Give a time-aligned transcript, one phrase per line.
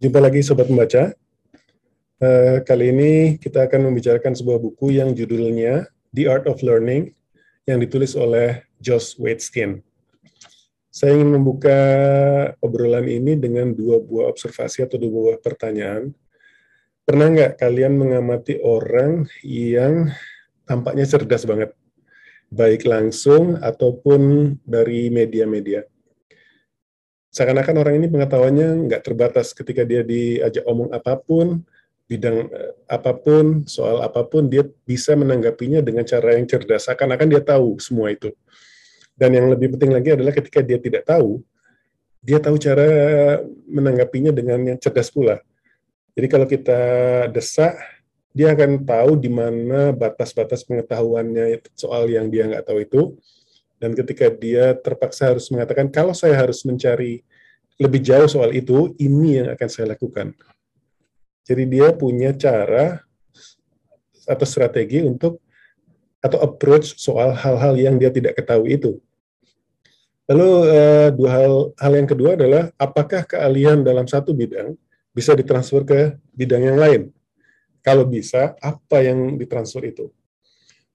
[0.00, 1.12] Jumpa lagi Sobat Membaca.
[2.16, 7.12] Uh, kali ini kita akan membicarakan sebuah buku yang judulnya The Art of Learning
[7.68, 9.84] yang ditulis oleh Josh Waitzkin.
[10.88, 11.76] Saya ingin membuka
[12.64, 16.16] obrolan ini dengan dua buah observasi atau dua buah pertanyaan.
[17.04, 20.08] Pernah nggak kalian mengamati orang yang
[20.64, 21.76] tampaknya cerdas banget?
[22.48, 25.84] Baik langsung ataupun dari media-media
[27.30, 31.62] seakan-akan orang ini pengetahuannya nggak terbatas ketika dia diajak omong apa pun,
[32.10, 36.90] bidang eh, apa pun, soal apa pun, dia bisa menanggapinya dengan cara yang cerdas.
[36.90, 38.34] Seakan-akan dia tahu semua itu.
[39.14, 41.38] Dan yang lebih penting lagi adalah ketika dia tidak tahu,
[42.20, 42.88] dia tahu cara
[43.64, 45.40] menanggapinya dengan yang cerdas pula.
[46.18, 46.80] Jadi kalau kita
[47.30, 47.78] desak,
[48.30, 53.00] dia akan tahu di mana batas-batas pengetahuannya soal yang dia nggak tahu itu,
[53.80, 57.24] dan ketika dia terpaksa harus mengatakan, kalau saya harus mencari
[57.80, 60.36] lebih jauh soal itu, ini yang akan saya lakukan.
[61.48, 63.00] Jadi dia punya cara
[64.28, 65.40] atau strategi untuk
[66.20, 69.00] atau approach soal hal-hal yang dia tidak ketahui itu.
[70.28, 74.76] Lalu uh, dua hal hal yang kedua adalah apakah keahlian dalam satu bidang
[75.10, 76.00] bisa ditransfer ke
[76.36, 77.02] bidang yang lain?
[77.80, 80.12] Kalau bisa, apa yang ditransfer itu?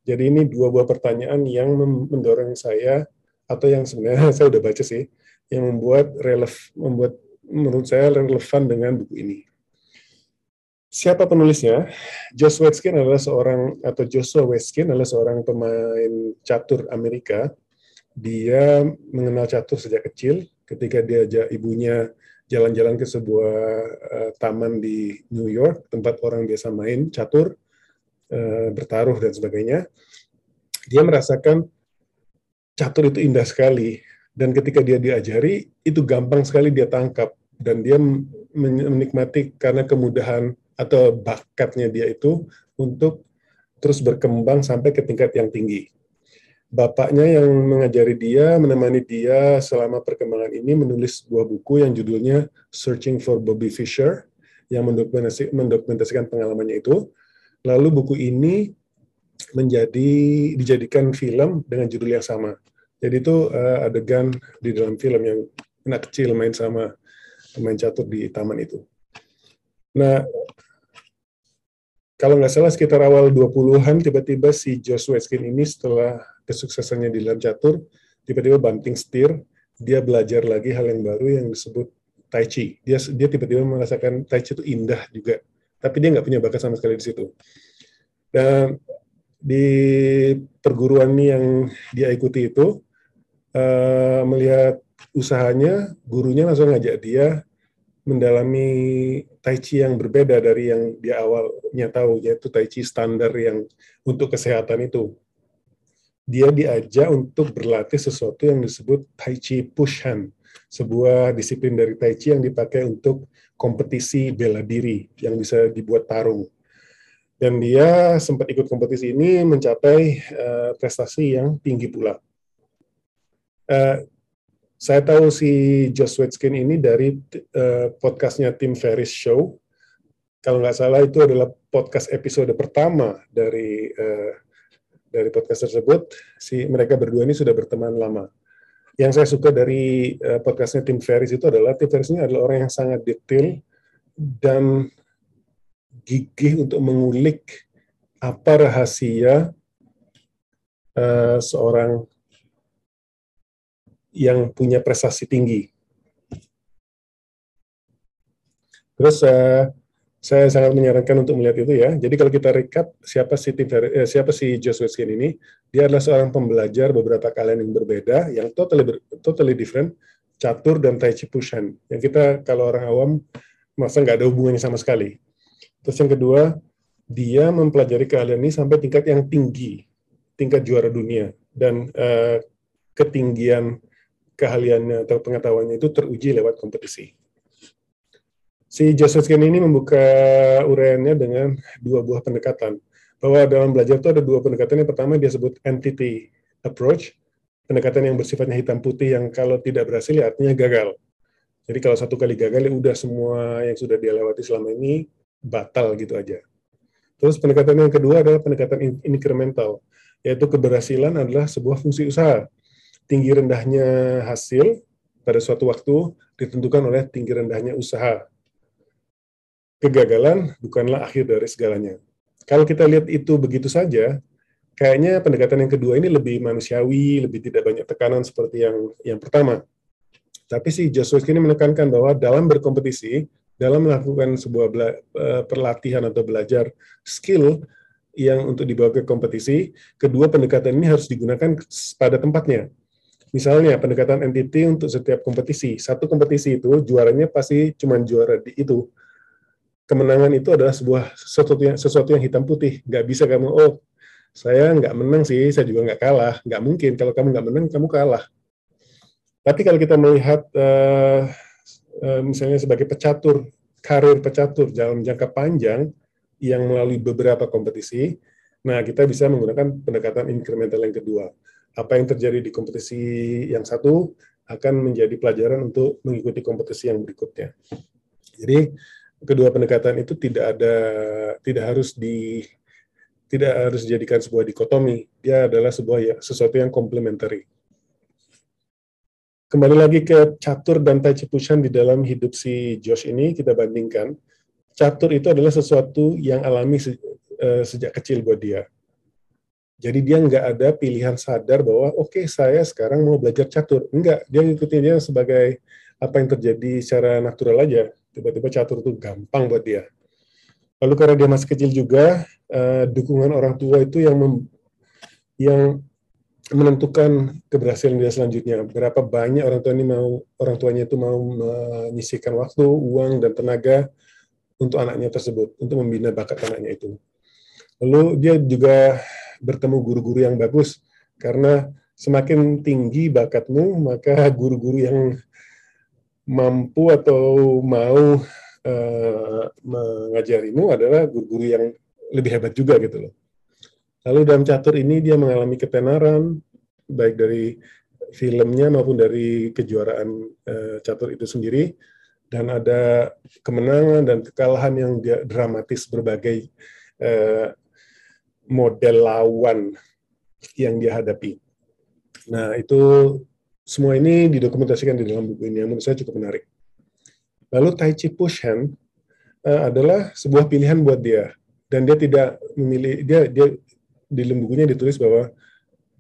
[0.06, 1.74] Jadi ini dua buah pertanyaan yang
[2.08, 3.10] mendorong saya
[3.50, 5.10] atau yang sebenarnya saya udah baca sih
[5.50, 9.40] yang membuat relev membuat menurut saya relevan dengan buku ini.
[10.90, 11.92] Siapa penulisnya?
[12.32, 17.52] Josh Waitzkin adalah seorang atau Joshua Waitzkin adalah seorang pemain catur Amerika.
[18.16, 18.80] Dia
[19.12, 22.16] mengenal catur sejak kecil ketika dia diajak ibunya
[22.48, 23.60] jalan-jalan ke sebuah
[24.08, 27.60] uh, taman di New York tempat orang biasa main catur
[28.26, 29.86] Eh, bertaruh dan sebagainya,
[30.90, 31.70] dia merasakan
[32.74, 34.02] catur itu indah sekali.
[34.34, 37.38] Dan ketika dia diajari itu gampang sekali dia tangkap.
[37.56, 37.96] Dan dia
[38.52, 42.44] menikmati karena kemudahan atau bakatnya dia itu
[42.76, 43.24] untuk
[43.80, 45.88] terus berkembang sampai ke tingkat yang tinggi.
[46.68, 53.22] Bapaknya yang mengajari dia, menemani dia selama perkembangan ini menulis sebuah buku yang judulnya Searching
[53.22, 54.28] for Bobby Fischer
[54.68, 57.14] yang mendokumentasikan pengalamannya itu
[57.66, 58.70] Lalu buku ini
[59.58, 60.12] menjadi
[60.56, 62.56] dijadikan film dengan judul yang sama.
[63.02, 64.32] Jadi itu uh, adegan
[64.64, 65.40] di dalam film yang
[65.84, 66.96] anak kecil main sama
[67.52, 68.80] pemain catur di taman itu.
[69.96, 70.24] Nah,
[72.16, 77.40] kalau nggak salah sekitar awal 20-an tiba-tiba si Josh Weskin ini setelah kesuksesannya di dalam
[77.40, 77.84] catur,
[78.24, 79.44] tiba-tiba banting setir,
[79.76, 81.92] dia belajar lagi hal yang baru yang disebut
[82.32, 82.80] Tai Chi.
[82.82, 85.44] Dia dia tiba-tiba merasakan Tai Chi itu indah juga
[85.86, 87.30] tapi dia nggak punya bakat sama sekali di situ.
[88.34, 88.82] Dan
[89.38, 89.68] di
[90.58, 92.82] perguruan yang dia ikuti itu,
[93.54, 94.82] uh, melihat
[95.14, 97.46] usahanya, gurunya langsung ngajak dia
[98.06, 98.70] mendalami
[99.42, 103.66] Tai Chi yang berbeda dari yang dia awalnya tahu, yaitu Tai Chi standar yang
[104.06, 105.14] untuk kesehatan itu.
[106.26, 110.35] Dia diajak untuk berlatih sesuatu yang disebut Tai Chi Push Hand,
[110.76, 116.44] sebuah disiplin dari Tai Chi yang dipakai untuk kompetisi bela diri yang bisa dibuat tarung.
[117.40, 120.00] Dan dia sempat ikut kompetisi ini mencapai
[120.36, 122.20] uh, prestasi yang tinggi pula.
[123.72, 124.04] Uh,
[124.76, 125.52] saya tahu si
[125.96, 127.16] Josh Waitzkin ini dari
[127.56, 129.56] uh, podcastnya Tim Ferris Show.
[130.44, 134.32] Kalau nggak salah itu adalah podcast episode pertama dari uh,
[135.08, 136.12] dari podcast tersebut.
[136.40, 138.28] Si mereka berdua ini sudah berteman lama
[138.96, 142.68] yang saya suka dari uh, podcastnya Tim Ferris itu adalah Tim Ferris ini adalah orang
[142.68, 143.60] yang sangat detail
[144.16, 144.88] dan
[146.08, 147.68] gigih untuk mengulik
[148.24, 149.52] apa rahasia
[150.96, 152.08] uh, seorang
[154.16, 155.68] yang punya prestasi tinggi.
[158.96, 159.76] Terus uh,
[160.26, 161.94] saya sangat menyarankan untuk melihat itu ya.
[161.94, 165.38] Jadi kalau kita recap siapa si Tim eh, siapa si Joshua Skin ini,
[165.70, 169.94] dia adalah seorang pembelajar beberapa kalian yang berbeda, yang totally totally different,
[170.42, 171.78] catur dan tai chi pushan.
[171.94, 173.12] Yang kita kalau orang awam
[173.78, 175.22] masa nggak ada hubungannya sama sekali.
[175.86, 176.58] Terus yang kedua,
[177.06, 179.86] dia mempelajari keahlian ini sampai tingkat yang tinggi,
[180.34, 182.42] tingkat juara dunia dan uh,
[182.98, 183.78] ketinggian
[184.34, 187.14] keahliannya atau pengetahuannya itu teruji lewat kompetisi
[188.76, 190.04] si Joseph Skin ini membuka
[190.68, 191.48] uraiannya dengan
[191.80, 192.76] dua buah pendekatan.
[193.24, 194.84] Bahwa dalam belajar itu ada dua pendekatan.
[194.84, 196.28] Yang pertama dia sebut entity
[196.60, 197.16] approach,
[197.72, 201.00] pendekatan yang bersifatnya hitam putih yang kalau tidak berhasil ya artinya gagal.
[201.66, 205.08] Jadi kalau satu kali gagal ya udah semua yang sudah dia lewati selama ini
[205.40, 206.44] batal gitu aja.
[207.16, 209.80] Terus pendekatan yang kedua adalah pendekatan incremental,
[210.20, 212.44] yaitu keberhasilan adalah sebuah fungsi usaha.
[213.08, 214.84] Tinggi rendahnya hasil
[215.24, 218.28] pada suatu waktu ditentukan oleh tinggi rendahnya usaha
[219.86, 222.02] kegagalan bukanlah akhir dari segalanya.
[222.50, 224.18] Kalau kita lihat itu begitu saja,
[224.78, 229.62] kayaknya pendekatan yang kedua ini lebih manusiawi, lebih tidak banyak tekanan seperti yang yang pertama.
[230.46, 233.26] Tapi si Joshua ini menekankan bahwa dalam berkompetisi,
[233.58, 236.70] dalam melakukan sebuah bela, uh, perlatihan atau belajar
[237.02, 237.66] skill
[238.14, 241.58] yang untuk dibawa ke kompetisi, kedua pendekatan ini harus digunakan
[241.98, 242.70] pada tempatnya.
[243.34, 245.76] Misalnya pendekatan entity untuk setiap kompetisi.
[245.76, 248.88] Satu kompetisi itu juaranya pasti cuma juara di itu.
[249.86, 252.82] Kemenangan itu adalah sebuah sesuatu yang, sesuatu yang hitam putih.
[252.86, 253.72] Nggak bisa kamu, oh
[254.34, 256.36] saya nggak menang sih, saya juga nggak kalah.
[256.42, 256.92] Nggak mungkin.
[256.98, 258.24] Kalau kamu nggak menang, kamu kalah.
[259.46, 261.30] Tapi kalau kita melihat uh,
[262.02, 263.46] uh, misalnya sebagai pecatur,
[263.78, 265.94] karir pecatur dalam jangka panjang
[266.42, 268.18] yang melalui beberapa kompetisi,
[268.66, 271.26] nah kita bisa menggunakan pendekatan incremental yang kedua
[271.76, 273.02] apa yang terjadi di kompetisi
[273.52, 274.16] yang satu
[274.48, 277.52] akan menjadi pelajaran untuk mengikuti kompetisi yang berikutnya.
[278.36, 278.72] Jadi
[279.24, 280.76] kedua pendekatan itu tidak ada
[281.40, 282.44] tidak harus di
[283.32, 285.08] tidak harus dijadikan sebuah dikotomi.
[285.24, 287.48] Dia adalah sebuah ya, sesuatu yang komplementari.
[289.46, 293.56] Kembali lagi ke catur dan tai chi pushan di dalam hidup si Josh ini kita
[293.56, 294.14] bandingkan.
[294.76, 297.00] Catur itu adalah sesuatu yang alami se,
[297.40, 298.68] uh, sejak kecil buat dia
[299.76, 303.92] jadi dia nggak ada pilihan sadar bahwa oke okay, saya sekarang mau belajar catur.
[303.92, 305.60] Enggak, dia ngikutin dia sebagai
[306.00, 307.92] apa yang terjadi secara natural aja.
[308.16, 309.92] Tiba-tiba catur itu gampang buat dia.
[310.80, 314.34] Lalu karena dia masih kecil juga, uh, dukungan orang tua itu yang mem,
[315.36, 315.84] yang
[316.54, 318.64] menentukan keberhasilan dia selanjutnya.
[318.64, 323.90] Berapa banyak orang tua ini mau orang tuanya itu mau menyisihkan waktu, uang dan tenaga
[324.62, 326.96] untuk anaknya tersebut, untuk membina bakat anaknya itu.
[327.84, 329.02] Lalu dia juga
[329.44, 330.80] bertemu guru-guru yang bagus
[331.20, 334.98] karena semakin tinggi bakatmu maka guru-guru yang
[336.26, 338.18] mampu atau mau
[338.66, 341.66] uh, mengajarimu adalah guru-guru yang
[342.14, 343.14] lebih hebat juga gitu loh.
[344.06, 346.38] Lalu dalam catur ini dia mengalami ketenaran
[346.86, 347.58] baik dari
[348.14, 350.10] filmnya maupun dari kejuaraan
[350.46, 351.74] uh, catur itu sendiri
[352.30, 356.50] dan ada kemenangan dan kekalahan yang dia dramatis berbagai
[357.02, 357.54] uh,
[358.46, 359.60] model lawan
[360.54, 361.42] yang dia hadapi.
[362.30, 362.82] Nah, itu
[363.66, 366.46] semua ini didokumentasikan di dalam buku ini yang menurut saya cukup menarik.
[367.50, 368.78] Lalu Tai Chi Push Hand
[369.42, 371.34] uh, adalah sebuah pilihan buat dia
[371.66, 373.58] dan dia tidak memilih dia dia
[374.06, 375.34] di dalam bukunya ditulis bahwa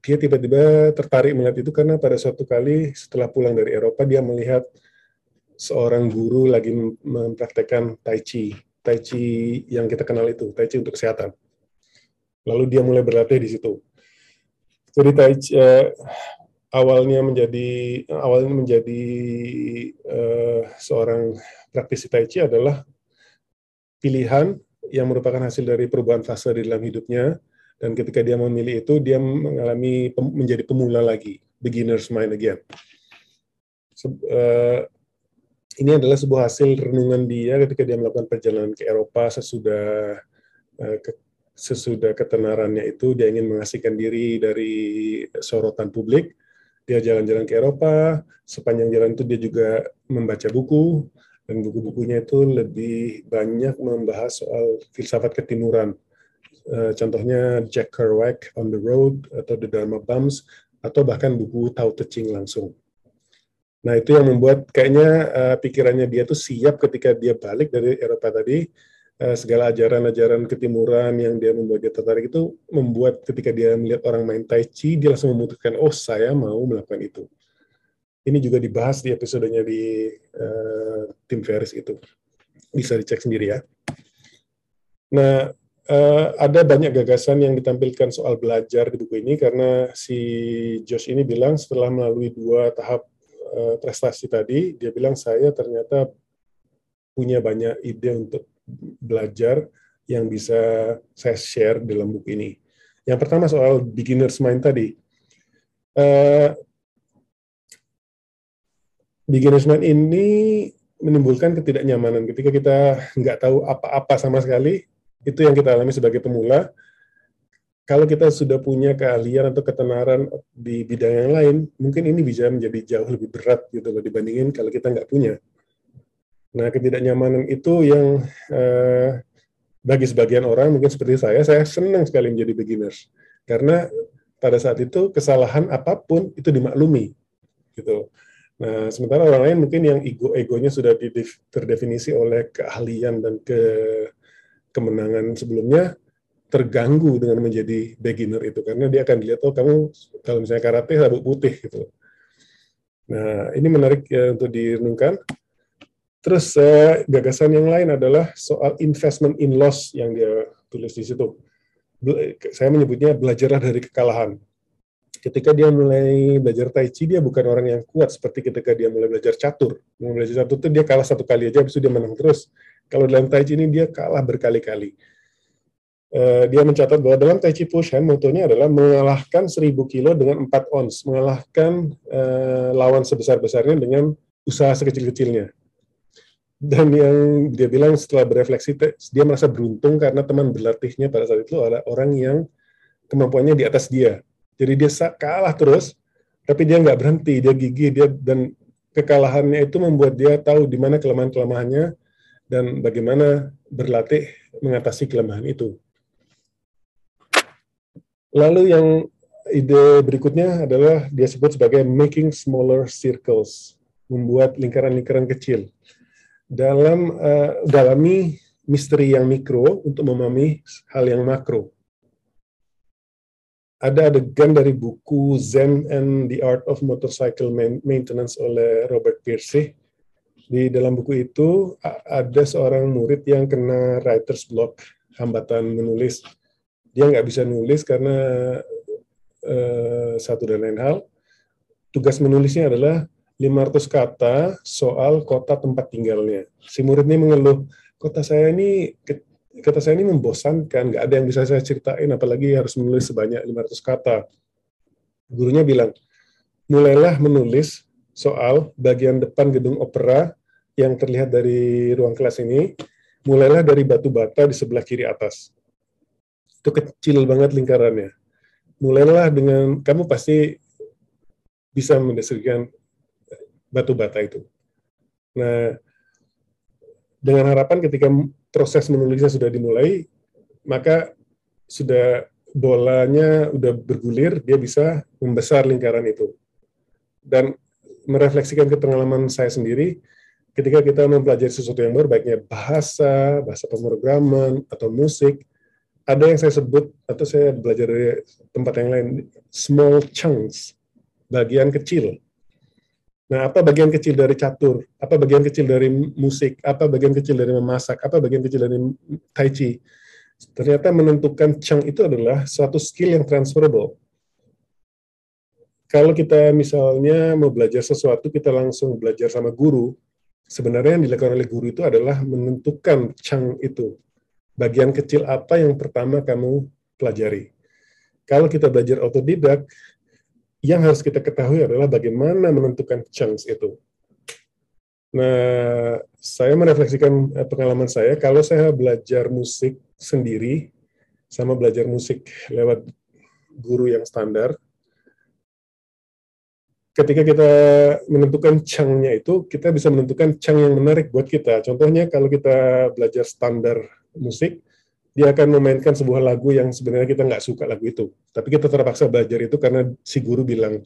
[0.06, 4.62] dia tiba-tiba tertarik melihat itu karena pada suatu kali setelah pulang dari Eropa dia melihat
[5.58, 6.70] seorang guru lagi
[7.02, 8.54] mempraktekkan Tai Chi,
[8.86, 11.34] Tai Chi yang kita kenal itu, Tai Chi untuk kesehatan
[12.46, 13.82] lalu dia mulai berlatih di situ.
[14.94, 15.92] Jadi Tai Chi, eh,
[16.74, 17.70] awalnya menjadi
[18.10, 19.04] awalnya menjadi
[19.94, 21.38] eh, seorang
[21.70, 22.82] praktisi Tai Chi adalah
[24.02, 24.58] pilihan
[24.94, 27.38] yang merupakan hasil dari perubahan fase di dalam hidupnya
[27.82, 32.60] dan ketika dia memilih itu dia mengalami pem, menjadi pemula lagi beginner's mind again.
[33.96, 34.86] Se, eh,
[35.76, 40.20] ini adalah sebuah hasil renungan dia ketika dia melakukan perjalanan ke Eropa sesudah
[40.80, 40.98] eh,
[41.56, 44.74] sesudah ketenarannya itu dia ingin mengasihkan diri dari
[45.40, 46.36] sorotan publik.
[46.86, 49.70] Dia jalan-jalan ke Eropa, sepanjang jalan itu dia juga
[50.06, 51.10] membaca buku,
[51.50, 55.98] dan buku-bukunya itu lebih banyak membahas soal filsafat ketimuran.
[56.66, 60.46] Uh, contohnya Jack Kerouac on the Road atau The Dharma Bums
[60.82, 62.74] atau bahkan buku Tao Te Ching langsung.
[63.86, 68.34] Nah itu yang membuat kayaknya uh, pikirannya dia tuh siap ketika dia balik dari Eropa
[68.34, 74.04] tadi Eh, segala ajaran-ajaran ketimuran yang dia membuat dia tertarik itu membuat ketika dia melihat
[74.12, 77.24] orang main tai chi dia langsung memutuskan oh saya mau melakukan itu.
[78.26, 81.96] Ini juga dibahas di episodenya di uh, tim Ferris itu.
[82.76, 83.60] Bisa dicek sendiri ya.
[85.16, 85.54] Nah
[85.90, 90.20] uh, ada banyak gagasan yang ditampilkan soal belajar di buku ini karena si
[90.84, 93.06] Josh ini bilang setelah melalui dua tahap
[93.54, 96.10] uh, prestasi tadi dia bilang saya ternyata
[97.16, 98.44] punya banyak ide untuk
[99.00, 99.70] belajar
[100.06, 100.58] yang bisa
[101.14, 102.50] saya share dalam buku ini.
[103.06, 104.98] Yang pertama soal beginner's mind tadi.
[105.96, 106.54] Uh,
[109.30, 110.28] beginner's mind ini
[111.02, 112.78] menimbulkan ketidaknyamanan ketika kita
[113.14, 114.86] nggak tahu apa-apa sama sekali.
[115.26, 116.70] Itu yang kita alami sebagai pemula.
[117.86, 122.98] Kalau kita sudah punya keahlian atau ketenaran di bidang yang lain, mungkin ini bisa menjadi
[122.98, 125.38] jauh lebih berat gitu loh dibandingin kalau kita nggak punya.
[126.56, 129.20] Nah, ketidaknyamanan itu yang eh,
[129.86, 133.12] bagi sebagian orang mungkin seperti saya, saya senang sekali menjadi beginners
[133.44, 133.86] karena
[134.40, 137.14] pada saat itu kesalahan apa pun itu dimaklumi,
[137.76, 138.10] gitu.
[138.56, 140.96] Nah, sementara orang lain mungkin yang ego-egonya sudah
[141.52, 143.60] terdefinisi oleh keahlian dan ke
[144.72, 146.00] kemenangan sebelumnya
[146.48, 149.92] terganggu dengan menjadi beginner itu karena dia akan dilihat oh kamu
[150.24, 151.92] kalau misalnya karate sabuk putih gitu.
[153.12, 155.20] Nah, ini menarik ya untuk direnungkan.
[156.26, 161.38] Terus uh, gagasan yang lain adalah soal investment in loss yang dia tulis di situ.
[162.50, 164.42] Saya menyebutnya belajarlah dari kekalahan
[165.26, 169.10] ketika dia mulai belajar tai chi dia bukan orang yang kuat seperti ketika dia mulai
[169.10, 169.82] belajar catur.
[169.98, 172.46] Mulai belajar catur itu dia kalah satu kali aja habis itu dia menang terus.
[172.86, 174.94] Kalau dalam tai chi ini dia kalah berkali-kali.
[176.16, 180.46] Uh, dia mencatat bahwa dalam tai chi push hand motonya adalah mengalahkan 1000 kilo dengan
[180.46, 184.14] 4 ons, mengalahkan uh, lawan sebesar-besarnya dengan
[184.46, 185.50] usaha sekecil-kecilnya.
[186.56, 188.80] Dan yang dia bilang setelah berefleksi,
[189.12, 192.38] dia merasa beruntung karena teman berlatihnya pada saat itu ada orang yang
[193.12, 194.24] kemampuannya di atas dia
[194.56, 196.00] jadi dia kalah terus,
[196.48, 198.56] tapi dia nggak berhenti, dia gigih, dia dan
[198.96, 202.00] kekalahannya itu membuat dia tahu di mana kelemahan-kelemahannya
[202.48, 204.32] dan bagaimana berlatih
[204.64, 205.76] mengatasi kelemahan itu.
[208.32, 208.88] Lalu yang
[209.52, 213.76] ide berikutnya adalah dia sebut sebagai making smaller circles,
[214.08, 215.68] membuat lingkaran-lingkaran kecil.
[216.46, 218.38] Dalam uh, dalami
[218.70, 220.62] misteri yang mikro untuk memahami
[220.94, 221.76] hal yang makro
[223.86, 229.78] ada adegan dari buku Zen and the Art of Motorcycle Maintenance oleh Robert Pierce.
[230.46, 231.74] Di dalam buku itu
[232.06, 234.82] ada seorang murid yang kena writer's block,
[235.18, 236.26] hambatan menulis.
[236.94, 238.18] Dia nggak bisa nulis karena
[239.46, 240.96] uh, satu dan lain hal.
[241.94, 246.48] Tugas menulisnya adalah 500 kata soal kota tempat tinggalnya.
[246.64, 247.68] Si murid ini mengeluh,
[248.00, 248.96] kota saya ini
[249.60, 253.80] kata saya ini membosankan, nggak ada yang bisa saya ceritain, apalagi harus menulis sebanyak 500
[253.84, 254.18] kata.
[255.28, 255.92] Gurunya bilang,
[256.72, 257.84] mulailah menulis
[258.16, 260.32] soal bagian depan gedung opera
[260.80, 262.76] yang terlihat dari ruang kelas ini,
[263.28, 265.52] mulailah dari batu bata di sebelah kiri atas.
[266.60, 268.12] Itu kecil banget lingkarannya.
[268.80, 270.56] Mulailah dengan, kamu pasti
[271.76, 272.72] bisa mendeskripsikan
[273.76, 274.48] batu bata itu.
[275.36, 275.76] Nah,
[277.20, 278.08] dengan harapan ketika
[278.56, 280.08] proses menulisnya sudah dimulai,
[280.64, 281.12] maka
[281.68, 286.32] sudah bolanya udah bergulir, dia bisa membesar lingkaran itu.
[287.20, 287.52] Dan
[288.08, 290.00] merefleksikan ke pengalaman saya sendiri,
[290.56, 295.44] ketika kita mempelajari sesuatu yang baru, baiknya bahasa, bahasa pemrograman, atau musik,
[296.08, 298.24] ada yang saya sebut, atau saya belajar dari
[298.56, 299.08] tempat yang lain,
[299.52, 300.78] small chunks,
[301.28, 302.24] bagian kecil.
[303.26, 304.86] Nah, apa bagian kecil dari catur?
[305.02, 306.62] Apa bagian kecil dari musik?
[306.62, 307.98] Apa bagian kecil dari memasak?
[308.06, 308.78] Apa bagian kecil dari
[309.34, 309.82] tai chi?
[310.54, 313.98] Ternyata menentukan chang itu adalah suatu skill yang transferable.
[315.90, 319.96] Kalau kita misalnya mau belajar sesuatu, kita langsung belajar sama guru,
[320.46, 323.98] sebenarnya yang dilakukan oleh guru itu adalah menentukan chang itu.
[324.54, 326.68] Bagian kecil apa yang pertama kamu
[327.00, 327.56] pelajari.
[328.26, 329.70] Kalau kita belajar otodidak,
[330.66, 333.78] yang harus kita ketahui adalah bagaimana menentukan chunks itu.
[335.16, 340.74] Nah, saya merefleksikan eh, pengalaman saya, kalau saya belajar musik sendiri,
[341.30, 342.84] sama belajar musik lewat
[343.56, 344.60] guru yang standar,
[346.96, 347.52] ketika kita
[348.08, 351.64] menentukan chungnya itu, kita bisa menentukan chunk yang menarik buat kita.
[351.64, 353.84] Contohnya kalau kita belajar standar
[354.16, 354.64] musik,
[355.16, 358.12] dia akan memainkan sebuah lagu yang sebenarnya kita nggak suka lagu itu.
[358.36, 360.84] Tapi kita terpaksa belajar itu karena si guru bilang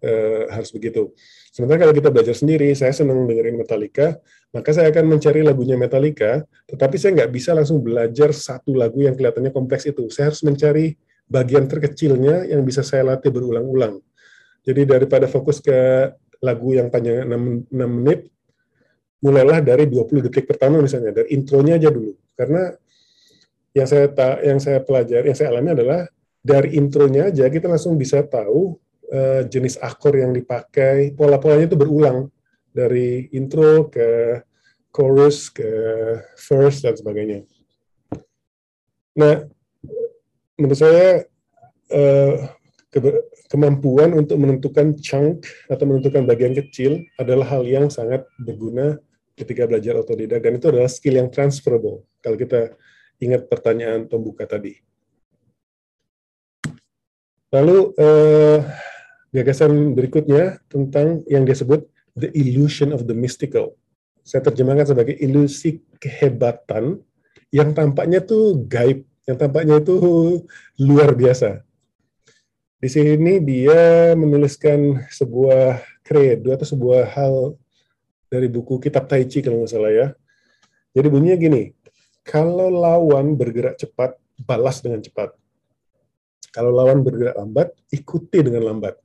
[0.00, 0.10] e,
[0.48, 1.12] harus begitu.
[1.52, 4.16] Sementara kalau kita belajar sendiri, saya senang dengerin Metallica,
[4.56, 9.12] maka saya akan mencari lagunya Metallica, tetapi saya nggak bisa langsung belajar satu lagu yang
[9.12, 10.08] kelihatannya kompleks itu.
[10.08, 10.96] Saya harus mencari
[11.28, 14.00] bagian terkecilnya yang bisa saya latih berulang-ulang.
[14.64, 16.08] Jadi daripada fokus ke
[16.40, 18.32] lagu yang panjang 6, 6 menit,
[19.20, 22.16] mulailah dari 20 detik pertama misalnya, dari intronya aja dulu.
[22.32, 22.72] Karena
[23.78, 26.00] yang saya ta yang saya pelajari, yang saya alami adalah
[26.42, 28.74] dari intronya aja kita langsung bisa tahu
[29.14, 32.26] uh, jenis akor yang dipakai, pola-polanya itu berulang
[32.74, 34.40] dari intro ke
[34.90, 35.70] chorus ke
[36.34, 37.46] verse dan sebagainya.
[39.18, 39.46] Nah,
[40.58, 41.26] menurut saya
[41.90, 42.34] uh,
[42.88, 42.98] ke
[43.48, 48.96] kemampuan untuk menentukan chunk atau menentukan bagian kecil adalah hal yang sangat berguna
[49.38, 52.04] ketika belajar otodidak dan itu adalah skill yang transferable.
[52.20, 52.74] Kalau kita
[53.18, 54.78] ingat pertanyaan pembuka tadi.
[57.48, 58.58] Lalu eh,
[59.32, 63.78] gagasan berikutnya tentang yang disebut the illusion of the mystical.
[64.20, 67.00] Saya terjemahkan sebagai ilusi kehebatan
[67.48, 69.96] yang tampaknya tuh gaib, yang tampaknya itu
[70.76, 71.64] luar biasa.
[72.78, 77.56] Di sini dia menuliskan sebuah credo atau sebuah hal
[78.28, 80.06] dari buku kitab Tai Chi kalau nggak salah ya.
[80.92, 81.72] Jadi bunyinya gini,
[82.28, 85.32] kalau lawan bergerak cepat, balas dengan cepat.
[86.52, 89.00] Kalau lawan bergerak lambat, ikuti dengan lambat.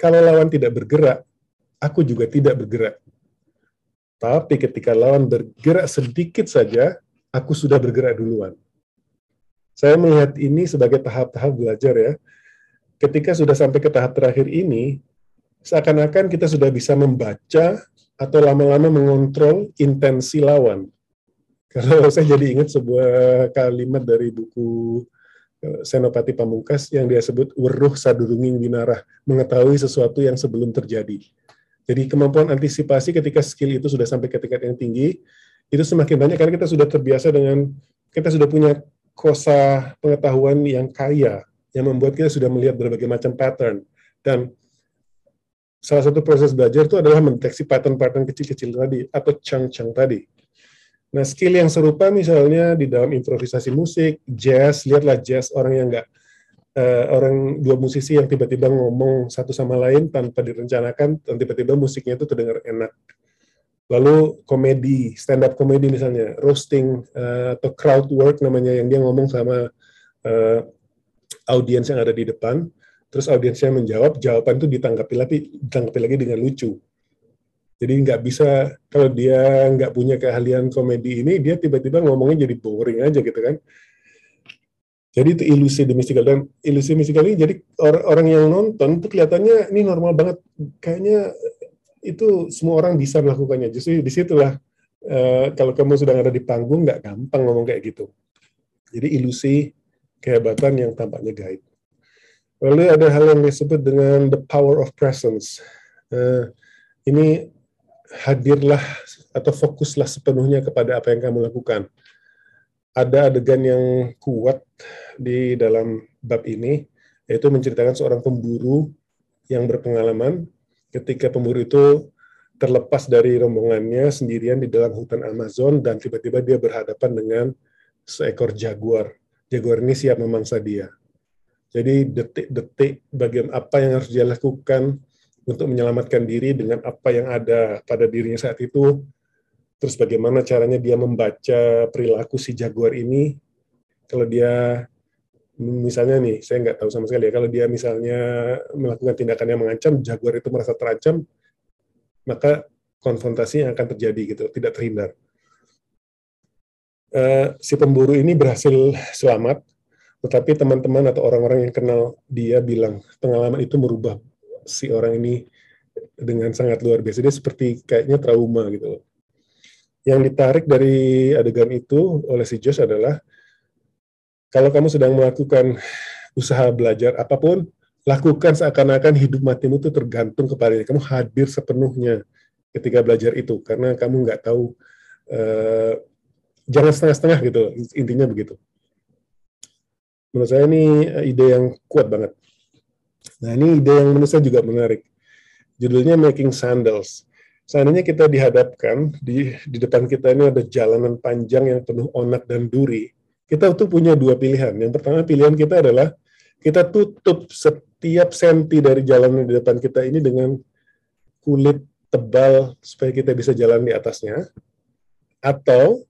[0.00, 1.28] Kalau lawan tidak bergerak,
[1.76, 2.96] aku juga tidak bergerak.
[4.16, 6.96] Tapi ketika lawan bergerak sedikit saja,
[7.28, 8.56] aku sudah bergerak duluan.
[9.76, 12.12] Saya melihat ini sebagai tahap-tahap belajar ya.
[12.96, 15.04] Ketika sudah sampai ke tahap terakhir ini,
[15.60, 17.84] seakan-akan kita sudah bisa membaca
[18.16, 20.88] atau lama-lama mengontrol intensi lawan.
[21.76, 25.04] Kalau saya jadi ingat sebuah kalimat dari buku
[25.60, 31.20] eh, Senopati Pamungkas yang dia sebut weruh sadurunging winarah, mengetahui sesuatu yang sebelum terjadi.
[31.86, 35.20] Jadi kemampuan antisipasi ketika skill itu sudah sampai ke tingkat yang tinggi,
[35.68, 37.70] itu semakin banyak karena kita sudah terbiasa dengan,
[38.10, 38.80] kita sudah punya
[39.12, 43.86] kosa pengetahuan yang kaya, yang membuat kita sudah melihat berbagai macam pattern.
[44.18, 44.50] Dan
[45.78, 50.26] salah satu proses belajar itu adalah mendeteksi pattern-pattern kecil-kecil tadi atau chunk-chunk tadi.
[51.16, 56.06] Nah, skill yang serupa misalnya di dalam improvisasi musik, jazz, lihatlah jazz orang yang enggak
[56.76, 62.20] uh, orang dua musisi yang tiba-tiba ngomong satu sama lain tanpa direncanakan dan tiba-tiba musiknya
[62.20, 62.92] itu terdengar enak.
[63.88, 69.32] Lalu komedi, stand up komedi misalnya, roasting uh, atau crowd work namanya yang dia ngomong
[69.32, 69.72] sama
[70.26, 70.60] uh,
[71.48, 72.68] audiens yang ada di depan
[73.06, 76.76] terus audiensnya menjawab, jawaban itu ditanggapi lagi, ditanggapi lagi dengan lucu.
[77.76, 83.04] Jadi nggak bisa kalau dia nggak punya keahlian komedi ini, dia tiba-tiba ngomongnya jadi boring
[83.04, 83.60] aja gitu kan.
[85.16, 89.08] Jadi itu ilusi di mystical dan ilusi mystical ini jadi orang, orang yang nonton itu
[89.08, 90.36] kelihatannya ini normal banget,
[90.80, 91.32] kayaknya
[92.04, 93.72] itu semua orang bisa melakukannya.
[93.72, 94.60] Justru di situlah
[95.08, 98.12] uh, kalau kamu sudah ada di panggung nggak gampang ngomong kayak gitu.
[98.92, 99.72] Jadi ilusi
[100.20, 101.64] kehebatan yang tampaknya gaib.
[102.60, 105.60] Lalu ada hal yang disebut dengan the power of presence.
[106.12, 106.52] Uh,
[107.08, 107.55] ini
[108.24, 108.80] hadirlah
[109.36, 111.90] atau fokuslah sepenuhnya kepada apa yang kamu lakukan.
[112.96, 113.82] Ada adegan yang
[114.16, 114.64] kuat
[115.20, 116.88] di dalam bab ini,
[117.28, 118.88] yaitu menceritakan seorang pemburu
[119.52, 120.48] yang berpengalaman
[120.88, 122.08] ketika pemburu itu
[122.56, 127.46] terlepas dari rombongannya sendirian di dalam hutan Amazon dan tiba-tiba dia berhadapan dengan
[128.08, 129.12] seekor jaguar.
[129.52, 130.88] Jaguar ini siap memangsa dia.
[131.68, 134.96] Jadi detik-detik bagian apa yang harus dia lakukan
[135.46, 139.06] untuk menyelamatkan diri dengan apa yang ada pada dirinya saat itu.
[139.78, 143.38] Terus bagaimana caranya dia membaca perilaku si jaguar ini.
[144.10, 144.82] Kalau dia
[145.58, 148.20] misalnya nih, saya nggak tahu sama sekali ya, kalau dia misalnya
[148.76, 151.24] melakukan tindakan yang mengancam, jaguar itu merasa terancam,
[152.28, 152.68] maka
[153.00, 155.10] konfrontasi yang akan terjadi gitu, tidak terhindar.
[157.14, 159.64] Uh, si pemburu ini berhasil selamat,
[160.20, 164.20] tetapi teman-teman atau orang-orang yang kenal dia bilang pengalaman itu merubah
[164.66, 165.34] si orang ini
[166.18, 167.24] dengan sangat luar biasa.
[167.24, 169.00] Dia seperti kayaknya trauma gitu
[170.06, 173.18] Yang ditarik dari adegan itu oleh si Josh adalah
[174.52, 175.78] kalau kamu sedang melakukan
[176.38, 177.66] usaha belajar apa pun,
[178.06, 182.22] lakukan seakan-akan hidup matimu itu tergantung kepada kamu hadir sepenuhnya
[182.70, 184.78] ketika belajar itu karena kamu nggak tahu
[185.32, 185.98] uh,
[186.70, 187.62] jangan setengah-setengah gitu
[187.98, 188.54] intinya begitu
[190.36, 192.36] menurut saya ini eh, ide yang kuat banget.
[193.44, 195.04] Nah ini ide yang menurut saya juga menarik.
[195.76, 197.28] Judulnya Making Sandals.
[197.66, 202.70] Seandainya kita dihadapkan di di depan kita ini ada jalanan panjang yang penuh onak dan
[202.70, 203.10] duri,
[203.50, 204.72] kita tuh punya dua pilihan.
[204.78, 206.14] Yang pertama pilihan kita adalah
[206.62, 210.54] kita tutup setiap senti dari jalanan di depan kita ini dengan
[211.42, 214.46] kulit tebal supaya kita bisa jalan di atasnya.
[215.42, 216.06] Atau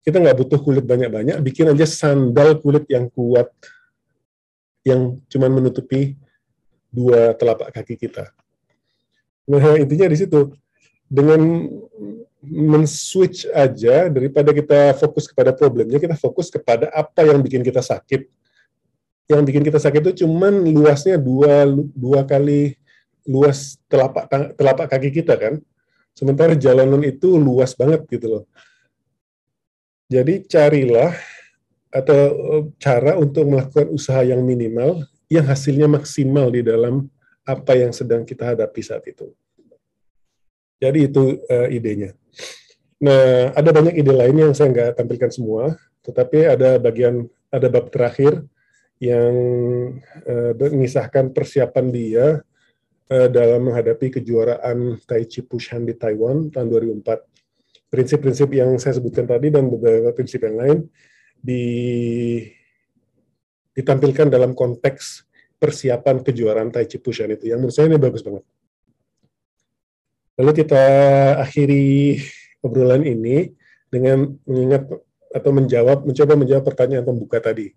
[0.00, 3.52] kita nggak butuh kulit banyak-banyak, bikin aja sandal kulit yang kuat,
[4.90, 6.18] yang cuma menutupi
[6.90, 8.28] dua telapak kaki kita.
[9.46, 10.54] Nah, intinya di situ.
[11.10, 11.66] Dengan
[12.42, 18.30] men-switch aja, daripada kita fokus kepada problemnya, kita fokus kepada apa yang bikin kita sakit.
[19.26, 22.78] Yang bikin kita sakit itu cuma luasnya dua, dua kali
[23.26, 25.54] luas telapak, telapak kaki kita kan.
[26.14, 28.44] Sementara jalanan itu luas banget gitu loh
[30.10, 31.14] jadi carilah
[31.90, 37.06] atau eh, cara untuk melakukan usaha yang minimal yang hasilnya maksimal di dalam
[37.46, 39.30] apa yang sedang kita hadapi saat itu.
[40.80, 42.16] Jadi itu uh, idenya.
[43.04, 47.92] Nah, ada banyak ide lainnya yang saya nggak tampilkan semua, tetapi ada bagian, ada bab
[47.92, 48.42] terakhir
[48.96, 49.34] yang
[50.24, 52.26] uh, mengisahkan persiapan dia
[53.12, 56.66] uh, dalam menghadapi kejuaraan Tai Chi Pushan di Taiwan tahun
[57.04, 57.30] 2004
[57.90, 60.78] prinsip-prinsip yang saya sebutkan tadi dan beberapa prinsip yang lain
[61.40, 61.64] di,
[63.74, 65.26] ditampilkan dalam konteks
[65.60, 67.52] persiapan kejuaraan Tai Chi Pushan itu.
[67.52, 68.44] Yang menurut saya ini bagus banget.
[70.40, 70.84] Lalu kita
[71.44, 72.16] akhiri
[72.64, 73.52] obrolan ini
[73.92, 74.88] dengan mengingat
[75.30, 77.76] atau menjawab, mencoba menjawab pertanyaan pembuka tadi.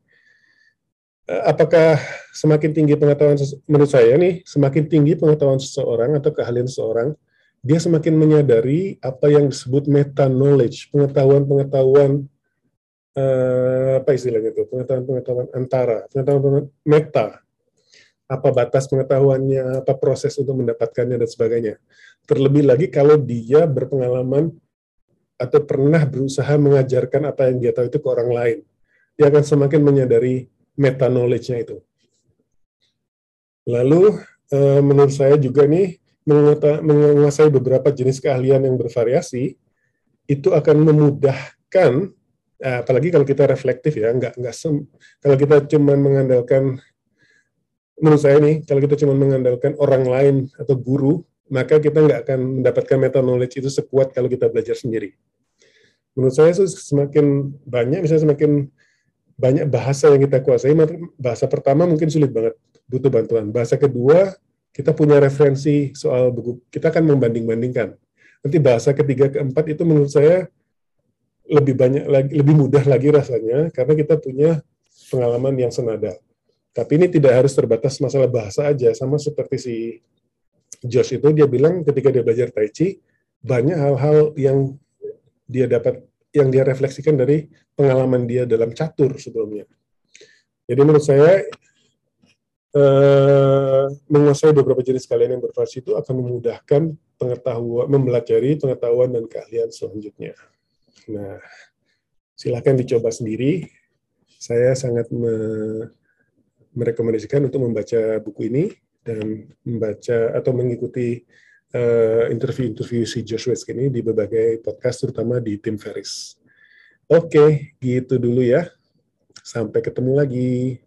[1.23, 1.99] Eh, apakah
[2.35, 7.15] semakin tinggi pengetahuan, menurut saya nih, semakin tinggi pengetahuan seseorang atau keahlian seseorang,
[7.63, 12.27] dia semakin menyadari apa yang disebut meta knowledge, pengetahuan-pengetahuan
[13.17, 17.41] uh, apa istilahnya itu, pengetahuan-pengetahuan antara, pengetahuan meta,
[18.29, 21.75] apa batas pengetahuannya, apa proses untuk mendapatkannya dan sebagainya.
[22.25, 24.53] Terlebih lagi kalau dia berpengalaman
[25.37, 28.57] atau pernah berusaha mengajarkan apa yang dia tahu itu ke orang lain,
[29.19, 30.47] dia akan semakin menyadari
[30.79, 31.77] meta knowledge-nya itu.
[33.67, 34.17] Lalu
[34.55, 39.59] uh, menurut saya juga nih menguasai beberapa jenis keahlian yang bervariasi,
[40.23, 42.22] itu akan memudahkan, eh,
[42.63, 44.87] apalagi kalau kita reflektif ya, nggak nggak sem,
[45.19, 46.79] kalau kita cuma mengandalkan,
[47.99, 52.39] menurut saya nih, kalau kita cuma mengandalkan orang lain atau guru, maka kita nggak akan
[52.63, 55.11] mendapatkan meta knowledge itu sekuat kalau kita belajar sendiri.
[56.15, 58.71] Menurut saya semakin banyak, misalnya semakin
[59.33, 60.77] banyak bahasa yang kita kuasai,
[61.19, 62.55] bahasa pertama mungkin sulit banget,
[62.87, 63.49] butuh bantuan.
[63.51, 64.37] Bahasa kedua
[64.73, 67.97] kita punya referensi soal buku, kita akan membanding-bandingkan.
[68.45, 70.49] Nanti bahasa ketiga, keempat itu menurut saya
[71.47, 74.51] lebih banyak lagi, lebih mudah lagi rasanya karena kita punya
[75.11, 76.15] pengalaman yang senada.
[76.73, 79.75] Tapi ini tidak harus terbatas masalah bahasa aja, sama seperti si
[80.81, 82.97] Josh itu dia bilang ketika dia belajar Tai Chi
[83.43, 84.75] banyak hal-hal yang
[85.45, 86.01] dia dapat
[86.33, 87.45] yang dia refleksikan dari
[87.77, 89.69] pengalaman dia dalam catur sebelumnya.
[90.65, 91.43] Jadi menurut saya
[92.73, 96.81] uh, menguasai beberapa jenis kalian yang bervariasi itu akan memudahkan
[97.19, 100.33] pengetahuan, mempelajari pengetahuan dan keahlian selanjutnya.
[101.11, 101.39] Nah,
[102.37, 103.67] silakan dicoba sendiri.
[104.39, 105.35] Saya sangat me
[106.73, 108.73] merekomendasikan untuk membaca buku ini
[109.05, 111.21] dan membaca atau mengikuti
[111.69, 116.39] eh, interview-interview uh, si Joshua ini di berbagai podcast, terutama di Tim Ferris.
[117.05, 118.71] Oke, gitu dulu ya.
[119.43, 120.82] Sampai ketemu lagi.